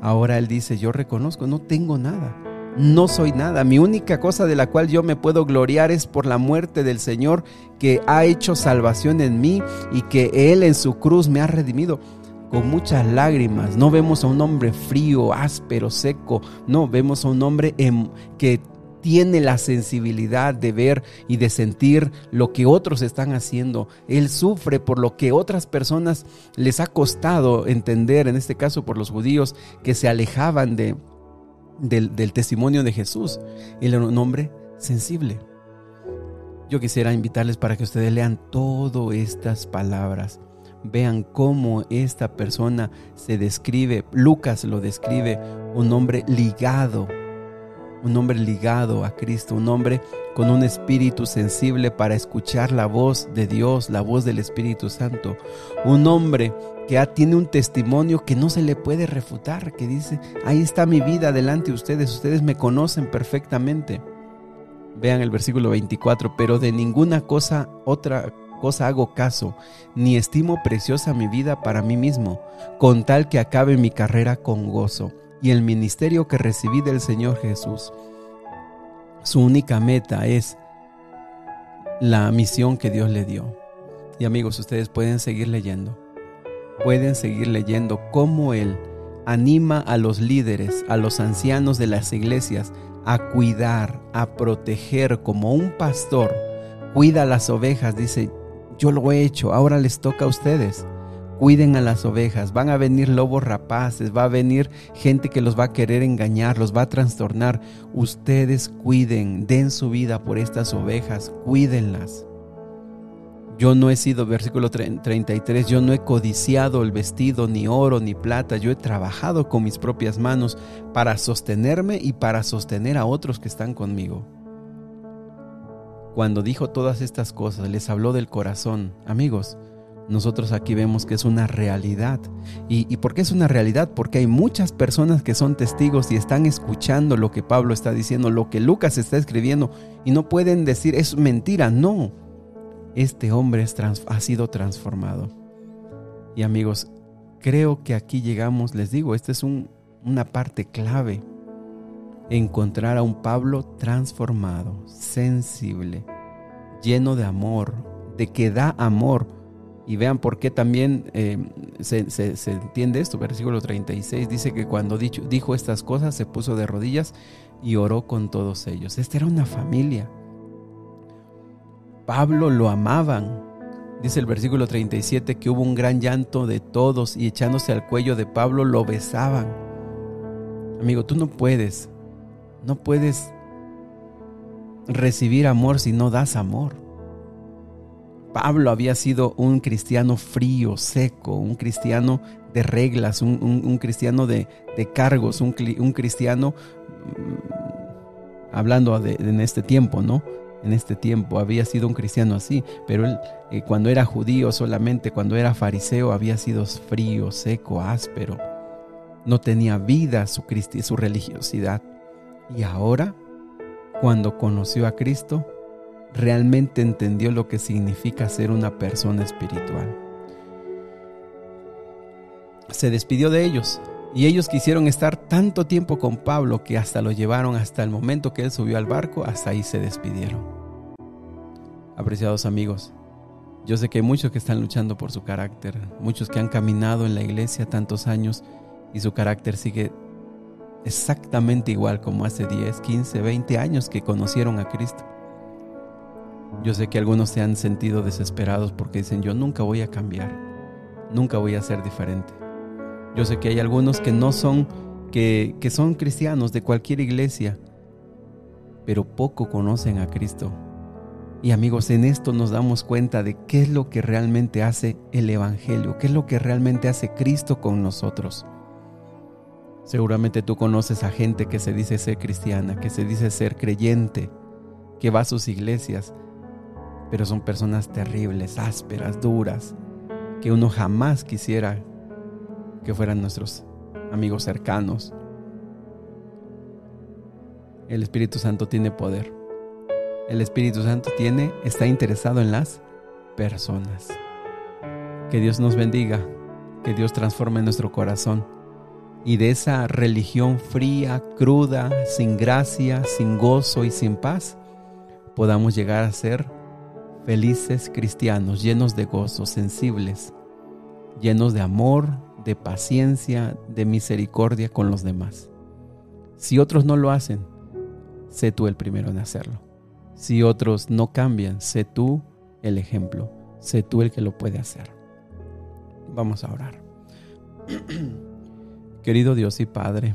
Ahora 0.00 0.38
él 0.38 0.48
dice, 0.48 0.78
yo 0.78 0.92
reconozco, 0.92 1.46
no 1.46 1.60
tengo 1.60 1.98
nada. 1.98 2.36
No 2.76 3.06
soy 3.06 3.32
nada. 3.32 3.64
Mi 3.64 3.78
única 3.78 4.18
cosa 4.18 4.46
de 4.46 4.56
la 4.56 4.68
cual 4.68 4.88
yo 4.88 5.02
me 5.02 5.16
puedo 5.16 5.44
gloriar 5.44 5.90
es 5.90 6.06
por 6.06 6.24
la 6.24 6.38
muerte 6.38 6.82
del 6.82 7.00
Señor 7.00 7.44
que 7.78 8.00
ha 8.06 8.24
hecho 8.24 8.56
salvación 8.56 9.20
en 9.20 9.40
mí 9.40 9.62
y 9.92 10.02
que 10.02 10.30
Él 10.52 10.62
en 10.62 10.74
su 10.74 10.98
cruz 10.98 11.28
me 11.28 11.40
ha 11.40 11.46
redimido 11.46 12.00
con 12.50 12.68
muchas 12.70 13.06
lágrimas. 13.06 13.76
No 13.76 13.90
vemos 13.90 14.24
a 14.24 14.26
un 14.26 14.40
hombre 14.40 14.72
frío, 14.72 15.32
áspero, 15.32 15.90
seco. 15.90 16.42
No, 16.66 16.88
vemos 16.88 17.24
a 17.24 17.28
un 17.28 17.42
hombre 17.42 17.74
que 18.38 18.60
tiene 19.02 19.40
la 19.40 19.58
sensibilidad 19.58 20.54
de 20.54 20.72
ver 20.72 21.02
y 21.28 21.36
de 21.36 21.50
sentir 21.50 22.10
lo 22.30 22.52
que 22.52 22.64
otros 22.64 23.02
están 23.02 23.32
haciendo. 23.34 23.88
Él 24.08 24.30
sufre 24.30 24.80
por 24.80 24.98
lo 24.98 25.16
que 25.16 25.32
otras 25.32 25.66
personas 25.66 26.24
les 26.56 26.80
ha 26.80 26.86
costado 26.86 27.66
entender, 27.66 28.28
en 28.28 28.36
este 28.36 28.54
caso 28.54 28.84
por 28.84 28.96
los 28.96 29.10
judíos 29.10 29.54
que 29.82 29.94
se 29.94 30.08
alejaban 30.08 30.76
de, 30.76 30.96
del, 31.80 32.16
del 32.16 32.32
testimonio 32.32 32.82
de 32.84 32.92
Jesús. 32.92 33.40
Él 33.80 33.92
era 33.92 34.06
un 34.06 34.16
hombre 34.16 34.50
sensible. 34.78 35.38
Yo 36.70 36.80
quisiera 36.80 37.12
invitarles 37.12 37.58
para 37.58 37.76
que 37.76 37.84
ustedes 37.84 38.12
lean 38.12 38.40
todas 38.50 39.14
estas 39.14 39.66
palabras. 39.66 40.40
Vean 40.84 41.22
cómo 41.22 41.84
esta 41.90 42.36
persona 42.36 42.90
se 43.14 43.36
describe, 43.36 44.04
Lucas 44.12 44.64
lo 44.64 44.80
describe, 44.80 45.38
un 45.74 45.92
hombre 45.92 46.24
ligado 46.26 47.06
un 48.02 48.16
hombre 48.16 48.38
ligado 48.38 49.04
a 49.04 49.14
Cristo, 49.14 49.54
un 49.54 49.68
hombre 49.68 50.00
con 50.34 50.50
un 50.50 50.62
espíritu 50.62 51.26
sensible 51.26 51.90
para 51.90 52.14
escuchar 52.14 52.72
la 52.72 52.86
voz 52.86 53.28
de 53.34 53.46
Dios, 53.46 53.90
la 53.90 54.00
voz 54.00 54.24
del 54.24 54.38
Espíritu 54.38 54.88
Santo, 54.88 55.36
un 55.84 56.06
hombre 56.06 56.52
que 56.88 57.04
tiene 57.14 57.36
un 57.36 57.46
testimonio 57.46 58.24
que 58.24 58.36
no 58.36 58.50
se 58.50 58.62
le 58.62 58.76
puede 58.76 59.06
refutar, 59.06 59.72
que 59.72 59.86
dice, 59.86 60.20
ahí 60.44 60.60
está 60.60 60.86
mi 60.86 61.00
vida 61.00 61.32
delante 61.32 61.70
de 61.70 61.74
ustedes, 61.74 62.10
ustedes 62.12 62.42
me 62.42 62.56
conocen 62.56 63.10
perfectamente. 63.10 64.00
Vean 64.96 65.20
el 65.20 65.30
versículo 65.30 65.70
24, 65.70 66.34
pero 66.36 66.58
de 66.58 66.72
ninguna 66.72 67.22
cosa 67.22 67.68
otra 67.84 68.32
cosa 68.60 68.86
hago 68.86 69.12
caso, 69.12 69.56
ni 69.96 70.16
estimo 70.16 70.60
preciosa 70.62 71.14
mi 71.14 71.26
vida 71.26 71.62
para 71.62 71.82
mí 71.82 71.96
mismo, 71.96 72.40
con 72.78 73.04
tal 73.04 73.28
que 73.28 73.40
acabe 73.40 73.76
mi 73.76 73.90
carrera 73.90 74.36
con 74.36 74.68
gozo 74.68 75.12
y 75.42 75.50
el 75.50 75.62
ministerio 75.62 76.28
que 76.28 76.38
recibí 76.38 76.80
del 76.80 77.00
Señor 77.00 77.36
Jesús. 77.42 77.92
Su 79.24 79.40
única 79.40 79.80
meta 79.80 80.26
es 80.26 80.56
la 82.00 82.30
misión 82.30 82.78
que 82.78 82.90
Dios 82.90 83.10
le 83.10 83.24
dio. 83.24 83.56
Y 84.18 84.24
amigos, 84.24 84.58
ustedes 84.60 84.88
pueden 84.88 85.18
seguir 85.18 85.48
leyendo. 85.48 85.98
Pueden 86.84 87.16
seguir 87.16 87.48
leyendo 87.48 88.00
cómo 88.12 88.54
Él 88.54 88.78
anima 89.26 89.80
a 89.80 89.98
los 89.98 90.20
líderes, 90.20 90.84
a 90.88 90.96
los 90.96 91.18
ancianos 91.20 91.76
de 91.76 91.88
las 91.88 92.12
iglesias, 92.12 92.72
a 93.04 93.18
cuidar, 93.30 94.00
a 94.12 94.34
proteger 94.36 95.22
como 95.22 95.52
un 95.54 95.76
pastor. 95.76 96.32
Cuida 96.94 97.26
las 97.26 97.50
ovejas, 97.50 97.96
dice, 97.96 98.30
yo 98.78 98.92
lo 98.92 99.10
he 99.10 99.22
hecho, 99.22 99.52
ahora 99.52 99.78
les 99.78 100.00
toca 100.00 100.24
a 100.24 100.28
ustedes 100.28 100.86
cuiden 101.42 101.74
a 101.74 101.80
las 101.80 102.04
ovejas, 102.04 102.52
van 102.52 102.68
a 102.68 102.76
venir 102.76 103.08
lobos 103.08 103.42
rapaces, 103.42 104.16
va 104.16 104.22
a 104.22 104.28
venir 104.28 104.70
gente 104.94 105.28
que 105.28 105.40
los 105.40 105.58
va 105.58 105.64
a 105.64 105.72
querer 105.72 106.04
engañar, 106.04 106.56
los 106.56 106.72
va 106.72 106.82
a 106.82 106.88
trastornar. 106.88 107.60
Ustedes 107.92 108.68
cuiden, 108.68 109.48
den 109.48 109.72
su 109.72 109.90
vida 109.90 110.22
por 110.22 110.38
estas 110.38 110.72
ovejas, 110.72 111.32
cuídenlas. 111.44 112.24
Yo 113.58 113.74
no 113.74 113.90
he 113.90 113.96
sido, 113.96 114.24
versículo 114.24 114.70
33, 114.70 115.66
yo 115.66 115.80
no 115.80 115.92
he 115.92 115.98
codiciado 115.98 116.84
el 116.84 116.92
vestido, 116.92 117.48
ni 117.48 117.66
oro, 117.66 117.98
ni 117.98 118.14
plata, 118.14 118.56
yo 118.56 118.70
he 118.70 118.76
trabajado 118.76 119.48
con 119.48 119.64
mis 119.64 119.78
propias 119.78 120.18
manos 120.18 120.56
para 120.94 121.18
sostenerme 121.18 121.98
y 122.00 122.12
para 122.12 122.44
sostener 122.44 122.96
a 122.96 123.04
otros 123.04 123.40
que 123.40 123.48
están 123.48 123.74
conmigo. 123.74 124.24
Cuando 126.14 126.42
dijo 126.42 126.70
todas 126.70 127.00
estas 127.00 127.32
cosas, 127.32 127.68
les 127.68 127.90
habló 127.90 128.12
del 128.12 128.28
corazón. 128.28 128.92
Amigos, 129.06 129.58
nosotros 130.08 130.52
aquí 130.52 130.74
vemos 130.74 131.06
que 131.06 131.14
es 131.14 131.24
una 131.24 131.46
realidad. 131.46 132.20
¿Y, 132.68 132.96
por 132.98 133.14
qué 133.14 133.22
es 133.22 133.32
una 133.32 133.48
realidad? 133.48 133.90
Porque 133.94 134.18
hay 134.18 134.26
muchas 134.26 134.72
personas 134.72 135.22
que 135.22 135.34
son 135.34 135.56
testigos 135.56 136.10
y 136.10 136.16
están 136.16 136.46
escuchando 136.46 137.16
lo 137.16 137.30
que 137.30 137.42
Pablo 137.42 137.72
está 137.72 137.92
diciendo, 137.92 138.30
lo 138.30 138.50
que 138.50 138.60
Lucas 138.60 138.98
está 138.98 139.16
escribiendo, 139.16 139.70
y 140.04 140.10
no 140.10 140.28
pueden 140.28 140.64
decir 140.64 140.94
es 140.94 141.16
mentira. 141.16 141.70
No, 141.70 142.12
este 142.94 143.32
hombre 143.32 143.64
ha 144.06 144.20
sido 144.20 144.48
transformado. 144.48 145.30
Y 146.34 146.42
amigos, 146.42 146.90
creo 147.40 147.82
que 147.82 147.94
aquí 147.94 148.22
llegamos, 148.22 148.74
les 148.74 148.90
digo, 148.90 149.14
esta 149.14 149.32
es 149.32 149.42
una 149.42 150.24
parte 150.24 150.64
clave. 150.64 151.22
Encontrar 152.30 152.96
a 152.96 153.02
un 153.02 153.20
Pablo 153.22 153.62
transformado, 153.62 154.86
sensible, 154.86 156.04
lleno 156.82 157.14
de 157.14 157.24
amor, 157.24 157.74
de 158.16 158.28
que 158.28 158.50
da 158.50 158.74
amor 158.78 159.41
y 159.86 159.96
vean 159.96 160.18
por 160.18 160.38
qué 160.38 160.50
también 160.50 161.10
eh, 161.12 161.38
se, 161.80 162.06
entiende 162.50 163.00
esto. 163.00 163.18
Versículo 163.18 163.60
36 163.60 164.28
dice 164.28 164.52
que 164.52 164.66
cuando 164.66 164.98
dicho, 164.98 165.22
dijo 165.28 165.54
estas 165.54 165.82
cosas 165.82 166.14
se 166.14 166.26
puso 166.26 166.54
de 166.56 166.66
rodillas 166.66 167.14
y 167.62 167.76
oró 167.76 168.06
con 168.06 168.30
todos 168.30 168.66
ellos. 168.66 168.98
Esta 168.98 169.18
era 169.18 169.26
una 169.26 169.46
familia. 169.46 170.08
Pablo 172.06 172.50
lo 172.50 172.68
amaban. 172.68 173.42
Dice 174.02 174.18
el 174.18 174.26
versículo 174.26 174.66
37 174.66 175.36
que 175.36 175.48
hubo 175.48 175.62
un 175.62 175.74
gran 175.74 176.00
llanto 176.00 176.46
de 176.46 176.58
todos 176.58 177.16
y 177.16 177.28
echándose 177.28 177.72
al 177.72 177.86
cuello 177.86 178.16
de 178.16 178.26
Pablo 178.26 178.64
lo 178.64 178.84
besaban. 178.84 179.46
Amigo, 180.80 181.04
tú 181.04 181.14
no 181.14 181.28
puedes, 181.28 181.88
no 182.66 182.74
puedes 182.74 183.32
recibir 184.88 185.46
amor 185.46 185.78
si 185.78 185.92
no 185.92 186.10
das 186.10 186.34
amor. 186.34 186.81
Pablo 188.32 188.70
había 188.70 188.94
sido 188.94 189.34
un 189.36 189.60
cristiano 189.60 190.16
frío, 190.16 190.76
seco, 190.76 191.36
un 191.36 191.54
cristiano 191.54 192.20
de 192.52 192.62
reglas, 192.62 193.22
un, 193.22 193.78
cristiano 193.78 194.26
de, 194.26 194.46
cargos, 194.94 195.40
un, 195.40 195.52
cristiano, 195.52 196.54
mm, 197.16 198.54
hablando 198.54 198.96
en 199.04 199.40
este 199.40 199.62
tiempo, 199.62 200.02
¿no? 200.02 200.22
En 200.62 200.72
este 200.72 200.94
tiempo 200.94 201.40
había 201.40 201.64
sido 201.64 201.88
un 201.88 201.94
cristiano 201.94 202.36
así, 202.36 202.62
pero 202.86 203.06
él 203.06 203.18
eh, 203.50 203.62
cuando 203.62 203.88
era 203.88 204.04
judío 204.04 204.52
solamente, 204.52 205.10
cuando 205.10 205.36
era 205.36 205.54
fariseo, 205.54 206.12
había 206.12 206.36
sido 206.36 206.64
frío, 206.66 207.32
seco, 207.32 207.80
áspero. 207.80 208.38
No 209.24 209.40
tenía 209.40 209.78
vida 209.78 210.26
su, 210.26 210.44
su 210.82 210.96
religiosidad. 210.96 211.82
Y 212.56 212.62
ahora, 212.62 213.14
cuando 214.00 214.38
conoció 214.38 214.86
a 214.86 214.92
Cristo, 214.92 215.46
realmente 216.14 216.82
entendió 216.82 217.30
lo 217.30 217.48
que 217.48 217.58
significa 217.58 218.28
ser 218.28 218.50
una 218.50 218.78
persona 218.78 219.24
espiritual. 219.24 219.96
Se 222.70 222.90
despidió 222.90 223.30
de 223.30 223.44
ellos 223.44 223.80
y 224.14 224.26
ellos 224.26 224.48
quisieron 224.48 224.88
estar 224.88 225.16
tanto 225.16 225.66
tiempo 225.66 225.98
con 225.98 226.16
Pablo 226.16 226.64
que 226.64 226.76
hasta 226.76 227.00
lo 227.00 227.12
llevaron 227.12 227.56
hasta 227.56 227.82
el 227.82 227.90
momento 227.90 228.32
que 228.34 228.42
él 228.42 228.50
subió 228.50 228.76
al 228.76 228.86
barco, 228.86 229.24
hasta 229.24 229.50
ahí 229.50 229.62
se 229.62 229.78
despidieron. 229.78 230.40
Apreciados 231.96 232.46
amigos, 232.46 232.92
Yo 233.64 233.76
sé 233.76 233.88
que 233.88 233.98
hay 233.98 234.02
muchos 234.02 234.32
que 234.32 234.38
están 234.38 234.60
luchando 234.60 234.98
por 234.98 235.12
su 235.12 235.22
carácter, 235.22 235.78
muchos 236.00 236.28
que 236.28 236.40
han 236.40 236.48
caminado 236.48 237.06
en 237.06 237.14
la 237.14 237.22
iglesia 237.22 237.64
tantos 237.64 238.08
años 238.08 238.42
y 238.92 238.98
su 238.98 239.12
carácter 239.12 239.56
sigue 239.56 239.92
exactamente 240.84 241.70
igual 241.70 242.00
como 242.00 242.24
hace 242.24 242.44
10, 242.44 242.80
15, 242.80 243.22
20 243.22 243.58
años 243.58 243.88
que 243.88 244.02
conocieron 244.02 244.58
a 244.58 244.68
Cristo. 244.68 245.04
Yo 246.64 246.74
sé 246.74 246.86
que 246.86 246.98
algunos 246.98 247.30
se 247.30 247.40
han 247.40 247.56
sentido 247.56 248.02
desesperados 248.02 248.72
porque 248.72 248.98
dicen 248.98 249.22
yo 249.22 249.34
nunca 249.34 249.64
voy 249.64 249.80
a 249.80 249.88
cambiar, 249.88 250.32
nunca 251.12 251.38
voy 251.38 251.56
a 251.56 251.62
ser 251.62 251.82
diferente. 251.82 252.32
Yo 253.16 253.24
sé 253.24 253.38
que 253.38 253.48
hay 253.48 253.58
algunos 253.58 254.00
que 254.00 254.12
no 254.12 254.32
son, 254.32 254.68
que, 255.10 255.56
que 255.60 255.70
son 255.70 255.94
cristianos 255.94 256.52
de 256.52 256.62
cualquier 256.62 257.00
iglesia, 257.00 257.58
pero 258.86 259.04
poco 259.04 259.48
conocen 259.48 259.98
a 259.98 260.06
Cristo. 260.06 260.52
Y 261.42 261.50
amigos, 261.50 261.90
en 261.90 262.04
esto 262.04 262.32
nos 262.32 262.50
damos 262.50 262.84
cuenta 262.84 263.24
de 263.24 263.36
qué 263.48 263.62
es 263.62 263.68
lo 263.68 263.90
que 263.90 264.00
realmente 264.00 264.62
hace 264.62 264.96
el 265.10 265.28
Evangelio, 265.28 265.98
qué 265.98 266.06
es 266.06 266.12
lo 266.12 266.26
que 266.26 266.38
realmente 266.38 266.88
hace 266.88 267.12
Cristo 267.12 267.60
con 267.60 267.82
nosotros. 267.82 268.46
Seguramente 269.84 270.42
tú 270.42 270.54
conoces 270.54 271.02
a 271.02 271.10
gente 271.10 271.46
que 271.46 271.58
se 271.58 271.72
dice 271.72 271.98
ser 271.98 272.18
cristiana, 272.18 272.78
que 272.78 272.88
se 272.88 273.04
dice 273.04 273.32
ser 273.32 273.56
creyente, 273.56 274.30
que 275.00 275.10
va 275.10 275.20
a 275.20 275.24
sus 275.24 275.48
iglesias, 275.48 276.14
pero 277.12 277.26
son 277.26 277.42
personas 277.42 277.92
terribles, 277.92 278.58
ásperas, 278.58 279.20
duras, 279.20 279.74
que 280.40 280.50
uno 280.50 280.70
jamás 280.70 281.24
quisiera 281.24 281.78
que 282.84 282.94
fueran 282.94 283.20
nuestros 283.20 283.64
amigos 284.12 284.44
cercanos. 284.44 285.12
El 287.90 288.02
Espíritu 288.02 288.38
Santo 288.38 288.66
tiene 288.66 288.90
poder. 288.90 289.30
El 290.26 290.40
Espíritu 290.40 290.82
Santo 290.84 291.10
tiene, 291.18 291.52
está 291.64 291.84
interesado 291.84 292.40
en 292.40 292.50
las 292.50 292.80
personas. 293.36 294.08
Que 295.30 295.38
Dios 295.38 295.60
nos 295.60 295.76
bendiga, 295.76 296.18
que 296.82 296.94
Dios 296.94 297.12
transforme 297.12 297.60
nuestro 297.60 297.92
corazón 297.92 298.42
y 299.22 299.36
de 299.36 299.50
esa 299.50 299.86
religión 299.86 300.58
fría, 300.58 301.22
cruda, 301.36 301.90
sin 302.06 302.38
gracia, 302.38 303.02
sin 303.04 303.36
gozo 303.36 303.84
y 303.84 303.90
sin 303.90 304.16
paz, 304.16 304.56
podamos 305.36 305.74
llegar 305.74 306.04
a 306.04 306.12
ser 306.12 306.46
felices 307.24 307.90
cristianos, 307.92 308.62
llenos 308.62 308.96
de 308.96 309.04
gozo, 309.04 309.46
sensibles, 309.46 310.32
llenos 311.20 311.54
de 311.54 311.60
amor, 311.60 312.08
de 312.44 312.56
paciencia, 312.56 313.56
de 313.68 313.84
misericordia 313.84 314.68
con 314.68 314.90
los 314.90 315.02
demás. 315.02 315.50
Si 316.36 316.58
otros 316.58 316.84
no 316.84 316.96
lo 316.96 317.10
hacen, 317.10 317.46
sé 318.28 318.50
tú 318.50 318.66
el 318.66 318.74
primero 318.74 319.10
en 319.10 319.18
hacerlo. 319.18 319.60
Si 320.14 320.42
otros 320.42 320.90
no 320.90 321.12
cambian, 321.12 321.60
sé 321.60 321.84
tú 321.84 322.22
el 322.62 322.78
ejemplo, 322.78 323.30
sé 323.60 323.82
tú 323.82 324.02
el 324.02 324.10
que 324.10 324.20
lo 324.20 324.36
puede 324.36 324.58
hacer. 324.58 324.90
Vamos 326.14 326.44
a 326.44 326.52
orar. 326.52 326.82
Querido 329.02 329.34
Dios 329.34 329.60
y 329.60 329.66
Padre, 329.66 330.14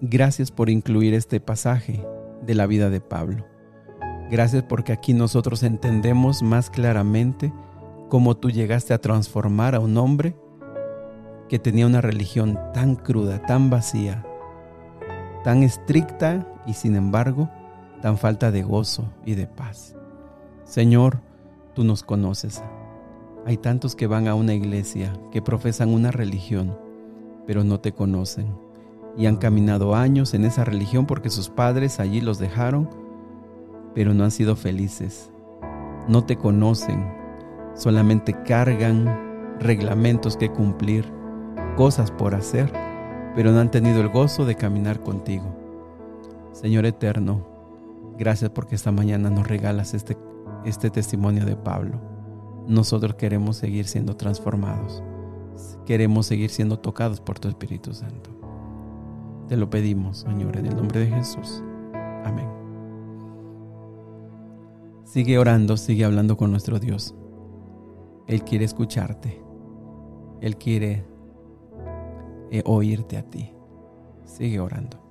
gracias 0.00 0.50
por 0.50 0.70
incluir 0.70 1.14
este 1.14 1.40
pasaje 1.40 2.04
de 2.44 2.54
la 2.54 2.66
vida 2.66 2.90
de 2.90 3.00
Pablo. 3.00 3.46
Gracias 4.30 4.62
porque 4.62 4.92
aquí 4.92 5.14
nosotros 5.14 5.62
entendemos 5.62 6.42
más 6.42 6.70
claramente 6.70 7.52
cómo 8.08 8.36
tú 8.36 8.50
llegaste 8.50 8.92
a 8.94 9.00
transformar 9.00 9.74
a 9.74 9.80
un 9.80 9.96
hombre 9.96 10.36
que 11.48 11.58
tenía 11.58 11.86
una 11.86 12.00
religión 12.00 12.58
tan 12.74 12.94
cruda, 12.94 13.40
tan 13.42 13.70
vacía, 13.70 14.24
tan 15.44 15.62
estricta 15.62 16.46
y 16.66 16.74
sin 16.74 16.94
embargo 16.94 17.48
tan 18.00 18.18
falta 18.18 18.50
de 18.50 18.62
gozo 18.62 19.04
y 19.24 19.34
de 19.34 19.46
paz. 19.46 19.96
Señor, 20.64 21.20
tú 21.74 21.84
nos 21.84 22.02
conoces. 22.02 22.62
Hay 23.46 23.56
tantos 23.56 23.96
que 23.96 24.06
van 24.06 24.28
a 24.28 24.34
una 24.34 24.54
iglesia, 24.54 25.12
que 25.32 25.42
profesan 25.42 25.88
una 25.88 26.10
religión, 26.10 26.78
pero 27.46 27.64
no 27.64 27.80
te 27.80 27.92
conocen. 27.92 28.54
Y 29.16 29.26
han 29.26 29.36
caminado 29.36 29.94
años 29.94 30.34
en 30.34 30.44
esa 30.44 30.64
religión 30.64 31.06
porque 31.06 31.30
sus 31.30 31.48
padres 31.48 31.98
allí 31.98 32.20
los 32.20 32.38
dejaron, 32.38 32.88
pero 33.94 34.14
no 34.14 34.24
han 34.24 34.30
sido 34.30 34.56
felices. 34.56 35.30
No 36.08 36.24
te 36.24 36.36
conocen, 36.36 37.12
solamente 37.74 38.34
cargan 38.44 39.58
reglamentos 39.60 40.36
que 40.36 40.50
cumplir, 40.50 41.04
cosas 41.76 42.10
por 42.10 42.34
hacer, 42.34 42.72
pero 43.34 43.52
no 43.52 43.60
han 43.60 43.70
tenido 43.70 44.00
el 44.00 44.08
gozo 44.08 44.44
de 44.44 44.54
caminar 44.54 45.00
contigo. 45.00 45.54
Señor 46.52 46.86
eterno, 46.86 47.46
gracias 48.18 48.50
porque 48.50 48.74
esta 48.74 48.92
mañana 48.92 49.30
nos 49.30 49.46
regalas 49.46 49.94
este, 49.94 50.16
este 50.64 50.90
testimonio 50.90 51.44
de 51.44 51.56
Pablo. 51.56 52.00
Nosotros 52.66 53.14
queremos 53.14 53.56
seguir 53.56 53.86
siendo 53.86 54.16
transformados 54.16 55.02
queremos 55.88 56.26
seguir 56.26 56.50
siendo 56.50 56.78
tocados 56.78 57.20
por 57.20 57.38
tu 57.38 57.48
Espíritu 57.48 57.94
Santo. 57.94 58.30
Te 59.48 59.56
lo 59.56 59.70
pedimos, 59.70 60.18
Señor, 60.18 60.56
en 60.58 60.66
el 60.66 60.76
nombre 60.76 61.00
de 61.00 61.06
Jesús. 61.06 61.62
Amén. 62.24 62.57
Sigue 65.08 65.38
orando, 65.38 65.78
sigue 65.78 66.04
hablando 66.04 66.36
con 66.36 66.50
nuestro 66.50 66.78
Dios. 66.78 67.14
Él 68.26 68.44
quiere 68.44 68.66
escucharte. 68.66 69.42
Él 70.42 70.58
quiere 70.58 71.06
eh, 72.50 72.62
oírte 72.66 73.16
a 73.16 73.22
ti. 73.22 73.50
Sigue 74.26 74.60
orando. 74.60 75.07